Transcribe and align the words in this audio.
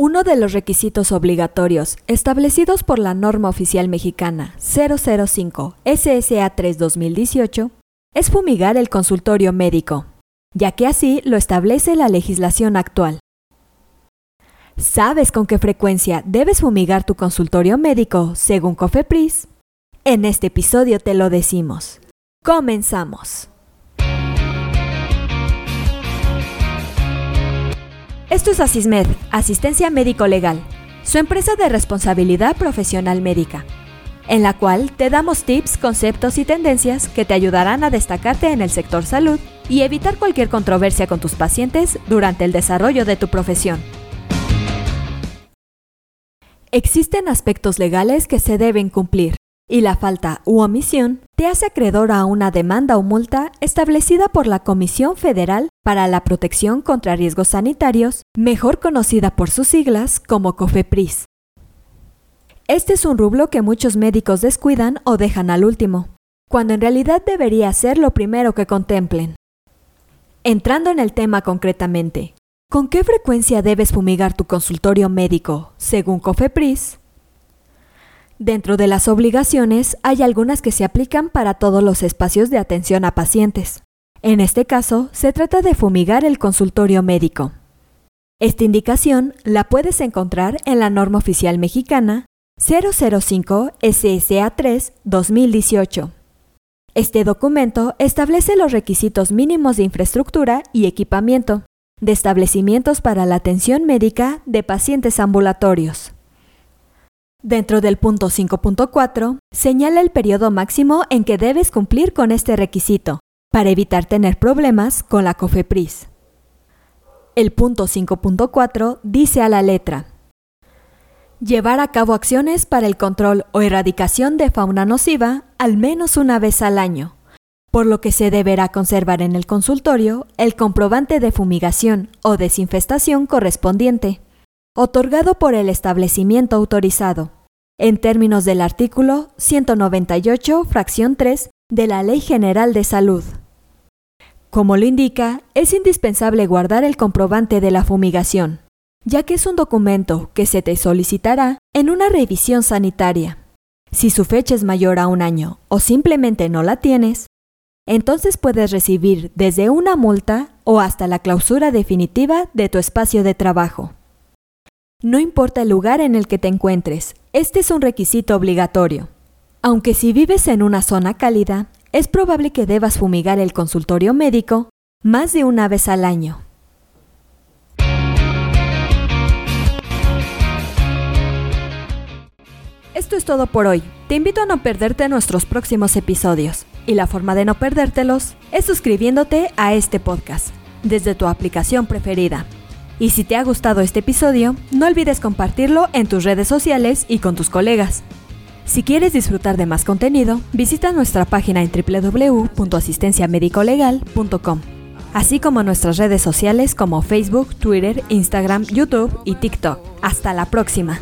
Uno 0.00 0.22
de 0.22 0.36
los 0.36 0.52
requisitos 0.52 1.10
obligatorios 1.10 1.96
establecidos 2.06 2.84
por 2.84 3.00
la 3.00 3.14
norma 3.14 3.48
oficial 3.48 3.88
mexicana 3.88 4.54
005 4.60 5.74
SSA 5.84 6.50
3 6.50 6.78
2018 6.78 7.72
es 8.14 8.30
fumigar 8.30 8.76
el 8.76 8.90
consultorio 8.90 9.52
médico, 9.52 10.06
ya 10.54 10.70
que 10.70 10.86
así 10.86 11.20
lo 11.24 11.36
establece 11.36 11.96
la 11.96 12.08
legislación 12.08 12.76
actual. 12.76 13.18
¿Sabes 14.76 15.32
con 15.32 15.46
qué 15.46 15.58
frecuencia 15.58 16.22
debes 16.24 16.60
fumigar 16.60 17.02
tu 17.02 17.16
consultorio 17.16 17.76
médico 17.76 18.36
según 18.36 18.76
COFEPRIS? 18.76 19.48
En 20.04 20.24
este 20.24 20.46
episodio 20.46 21.00
te 21.00 21.14
lo 21.14 21.28
decimos. 21.28 22.00
Comenzamos. 22.44 23.50
Esto 28.30 28.50
es 28.50 28.60
Asismed, 28.60 29.06
Asistencia 29.30 29.88
Médico 29.88 30.26
Legal, 30.26 30.60
su 31.02 31.16
empresa 31.16 31.56
de 31.56 31.70
responsabilidad 31.70 32.58
profesional 32.58 33.22
médica, 33.22 33.64
en 34.28 34.42
la 34.42 34.52
cual 34.52 34.92
te 34.92 35.08
damos 35.08 35.44
tips, 35.44 35.78
conceptos 35.78 36.36
y 36.36 36.44
tendencias 36.44 37.08
que 37.08 37.24
te 37.24 37.32
ayudarán 37.32 37.84
a 37.84 37.90
destacarte 37.90 38.52
en 38.52 38.60
el 38.60 38.68
sector 38.68 39.06
salud 39.06 39.40
y 39.70 39.80
evitar 39.80 40.18
cualquier 40.18 40.50
controversia 40.50 41.06
con 41.06 41.20
tus 41.20 41.36
pacientes 41.36 41.98
durante 42.06 42.44
el 42.44 42.52
desarrollo 42.52 43.06
de 43.06 43.16
tu 43.16 43.28
profesión. 43.28 43.80
Existen 46.70 47.28
aspectos 47.28 47.78
legales 47.78 48.28
que 48.28 48.40
se 48.40 48.58
deben 48.58 48.90
cumplir, 48.90 49.37
y 49.68 49.82
la 49.82 49.96
falta 49.96 50.40
u 50.44 50.60
omisión 50.60 51.20
te 51.36 51.46
hace 51.46 51.66
acreedor 51.66 52.10
a 52.10 52.24
una 52.24 52.50
demanda 52.50 52.96
o 52.96 53.02
multa 53.02 53.52
establecida 53.60 54.28
por 54.28 54.46
la 54.46 54.60
Comisión 54.60 55.16
Federal 55.16 55.68
para 55.84 56.08
la 56.08 56.24
Protección 56.24 56.80
contra 56.80 57.14
Riesgos 57.14 57.48
Sanitarios, 57.48 58.22
mejor 58.36 58.80
conocida 58.80 59.36
por 59.36 59.50
sus 59.50 59.68
siglas 59.68 60.20
como 60.20 60.56
COFEPRIS. 60.56 61.26
Este 62.66 62.94
es 62.94 63.04
un 63.04 63.16
rublo 63.16 63.48
que 63.48 63.62
muchos 63.62 63.96
médicos 63.96 64.40
descuidan 64.40 65.00
o 65.04 65.16
dejan 65.16 65.50
al 65.50 65.64
último, 65.64 66.08
cuando 66.50 66.74
en 66.74 66.80
realidad 66.80 67.22
debería 67.24 67.72
ser 67.72 67.98
lo 67.98 68.10
primero 68.12 68.54
que 68.54 68.66
contemplen. 68.66 69.36
Entrando 70.44 70.90
en 70.90 70.98
el 70.98 71.12
tema 71.12 71.42
concretamente, 71.42 72.34
¿con 72.70 72.88
qué 72.88 73.04
frecuencia 73.04 73.62
debes 73.62 73.92
fumigar 73.92 74.34
tu 74.34 74.44
consultorio 74.44 75.08
médico 75.08 75.72
según 75.76 76.20
COFEPRIS? 76.20 76.97
Dentro 78.38 78.76
de 78.76 78.86
las 78.86 79.08
obligaciones 79.08 79.96
hay 80.04 80.22
algunas 80.22 80.62
que 80.62 80.70
se 80.70 80.84
aplican 80.84 81.28
para 81.28 81.54
todos 81.54 81.82
los 81.82 82.04
espacios 82.04 82.50
de 82.50 82.58
atención 82.58 83.04
a 83.04 83.12
pacientes. 83.12 83.82
En 84.22 84.38
este 84.38 84.64
caso, 84.64 85.08
se 85.12 85.32
trata 85.32 85.60
de 85.60 85.74
fumigar 85.74 86.24
el 86.24 86.38
consultorio 86.38 87.02
médico. 87.02 87.52
Esta 88.40 88.62
indicación 88.62 89.34
la 89.42 89.64
puedes 89.64 90.00
encontrar 90.00 90.58
en 90.66 90.78
la 90.78 90.88
norma 90.88 91.18
oficial 91.18 91.58
mexicana 91.58 92.26
005 92.60 93.72
SSA 93.82 94.50
3 94.50 94.92
2018. 95.02 96.12
Este 96.94 97.24
documento 97.24 97.96
establece 97.98 98.56
los 98.56 98.70
requisitos 98.70 99.32
mínimos 99.32 99.76
de 99.76 99.82
infraestructura 99.82 100.62
y 100.72 100.86
equipamiento 100.86 101.62
de 102.00 102.12
establecimientos 102.12 103.00
para 103.00 103.26
la 103.26 103.34
atención 103.34 103.84
médica 103.84 104.42
de 104.46 104.62
pacientes 104.62 105.18
ambulatorios. 105.18 106.12
Dentro 107.48 107.80
del 107.80 107.96
punto 107.96 108.26
5.4, 108.26 109.38
señala 109.50 110.02
el 110.02 110.10
periodo 110.10 110.50
máximo 110.50 111.04
en 111.08 111.24
que 111.24 111.38
debes 111.38 111.70
cumplir 111.70 112.12
con 112.12 112.30
este 112.30 112.56
requisito, 112.56 113.20
para 113.50 113.70
evitar 113.70 114.04
tener 114.04 114.38
problemas 114.38 115.02
con 115.02 115.24
la 115.24 115.32
COFEPRIS. 115.32 116.08
El 117.36 117.52
punto 117.52 117.86
5.4 117.86 118.98
dice 119.02 119.40
a 119.40 119.48
la 119.48 119.62
letra, 119.62 120.08
llevar 121.40 121.80
a 121.80 121.88
cabo 121.88 122.12
acciones 122.12 122.66
para 122.66 122.86
el 122.86 122.98
control 122.98 123.46
o 123.52 123.62
erradicación 123.62 124.36
de 124.36 124.50
fauna 124.50 124.84
nociva 124.84 125.44
al 125.56 125.78
menos 125.78 126.18
una 126.18 126.38
vez 126.38 126.60
al 126.60 126.78
año, 126.78 127.16
por 127.70 127.86
lo 127.86 128.02
que 128.02 128.12
se 128.12 128.30
deberá 128.30 128.68
conservar 128.68 129.22
en 129.22 129.34
el 129.34 129.46
consultorio 129.46 130.26
el 130.36 130.54
comprobante 130.54 131.18
de 131.18 131.32
fumigación 131.32 132.10
o 132.22 132.36
desinfestación 132.36 133.24
correspondiente 133.24 134.20
otorgado 134.80 135.34
por 135.34 135.54
el 135.54 135.68
establecimiento 135.68 136.54
autorizado, 136.54 137.32
en 137.78 137.96
términos 137.96 138.44
del 138.44 138.60
artículo 138.60 139.28
198, 139.36 140.64
fracción 140.64 141.14
3 141.14 141.50
de 141.70 141.86
la 141.86 142.02
Ley 142.02 142.20
General 142.20 142.72
de 142.74 142.82
Salud. 142.82 143.22
Como 144.50 144.76
lo 144.76 144.84
indica, 144.84 145.42
es 145.54 145.72
indispensable 145.72 146.46
guardar 146.46 146.82
el 146.82 146.96
comprobante 146.96 147.60
de 147.60 147.70
la 147.70 147.84
fumigación, 147.84 148.60
ya 149.04 149.22
que 149.22 149.34
es 149.34 149.46
un 149.46 149.54
documento 149.54 150.30
que 150.34 150.46
se 150.46 150.60
te 150.60 150.74
solicitará 150.74 151.58
en 151.72 151.88
una 151.88 152.08
revisión 152.08 152.64
sanitaria. 152.64 153.38
Si 153.92 154.10
su 154.10 154.24
fecha 154.24 154.56
es 154.56 154.64
mayor 154.64 154.98
a 154.98 155.06
un 155.06 155.22
año 155.22 155.60
o 155.68 155.78
simplemente 155.78 156.48
no 156.48 156.64
la 156.64 156.76
tienes, 156.76 157.26
entonces 157.86 158.36
puedes 158.36 158.70
recibir 158.72 159.30
desde 159.34 159.70
una 159.70 159.94
multa 159.96 160.50
o 160.64 160.80
hasta 160.80 161.06
la 161.06 161.20
clausura 161.20 161.70
definitiva 161.70 162.50
de 162.54 162.68
tu 162.68 162.78
espacio 162.78 163.22
de 163.22 163.34
trabajo. 163.34 163.92
No 165.00 165.20
importa 165.20 165.62
el 165.62 165.68
lugar 165.68 166.00
en 166.00 166.16
el 166.16 166.26
que 166.26 166.38
te 166.38 166.48
encuentres, 166.48 167.14
este 167.38 167.60
es 167.60 167.70
un 167.70 167.80
requisito 167.80 168.34
obligatorio. 168.34 169.06
Aunque 169.62 169.94
si 169.94 170.12
vives 170.12 170.48
en 170.48 170.60
una 170.60 170.82
zona 170.82 171.14
cálida, 171.14 171.70
es 171.92 172.08
probable 172.08 172.50
que 172.50 172.66
debas 172.66 172.98
fumigar 172.98 173.38
el 173.38 173.52
consultorio 173.52 174.12
médico 174.12 174.70
más 175.04 175.32
de 175.32 175.44
una 175.44 175.68
vez 175.68 175.86
al 175.86 176.04
año. 176.04 176.42
Esto 182.94 183.14
es 183.14 183.24
todo 183.24 183.46
por 183.46 183.68
hoy. 183.68 183.84
Te 184.08 184.16
invito 184.16 184.42
a 184.42 184.46
no 184.46 184.64
perderte 184.64 185.08
nuestros 185.08 185.46
próximos 185.46 185.94
episodios. 185.94 186.66
Y 186.86 186.94
la 186.94 187.06
forma 187.06 187.36
de 187.36 187.44
no 187.44 187.54
perdértelos 187.54 188.34
es 188.50 188.64
suscribiéndote 188.64 189.52
a 189.56 189.74
este 189.74 190.00
podcast 190.00 190.48
desde 190.82 191.14
tu 191.14 191.28
aplicación 191.28 191.86
preferida. 191.86 192.46
Y 192.98 193.10
si 193.10 193.22
te 193.24 193.36
ha 193.36 193.44
gustado 193.44 193.80
este 193.80 193.98
episodio, 194.00 194.56
no 194.70 194.86
olvides 194.86 195.20
compartirlo 195.20 195.88
en 195.92 196.06
tus 196.06 196.24
redes 196.24 196.48
sociales 196.48 197.04
y 197.08 197.18
con 197.20 197.36
tus 197.36 197.50
colegas. 197.50 198.02
Si 198.64 198.82
quieres 198.82 199.12
disfrutar 199.14 199.56
de 199.56 199.66
más 199.66 199.84
contenido, 199.84 200.40
visita 200.52 200.90
nuestra 200.92 201.24
página 201.24 201.62
en 201.62 201.70
www.asistenciamedicolegal.com, 201.70 204.60
así 205.14 205.38
como 205.40 205.62
nuestras 205.62 205.96
redes 205.96 206.20
sociales 206.20 206.74
como 206.74 207.00
Facebook, 207.00 207.54
Twitter, 207.54 208.04
Instagram, 208.10 208.64
YouTube 208.64 209.18
y 209.24 209.36
TikTok. 209.36 209.78
Hasta 210.02 210.34
la 210.34 210.44
próxima. 210.46 211.00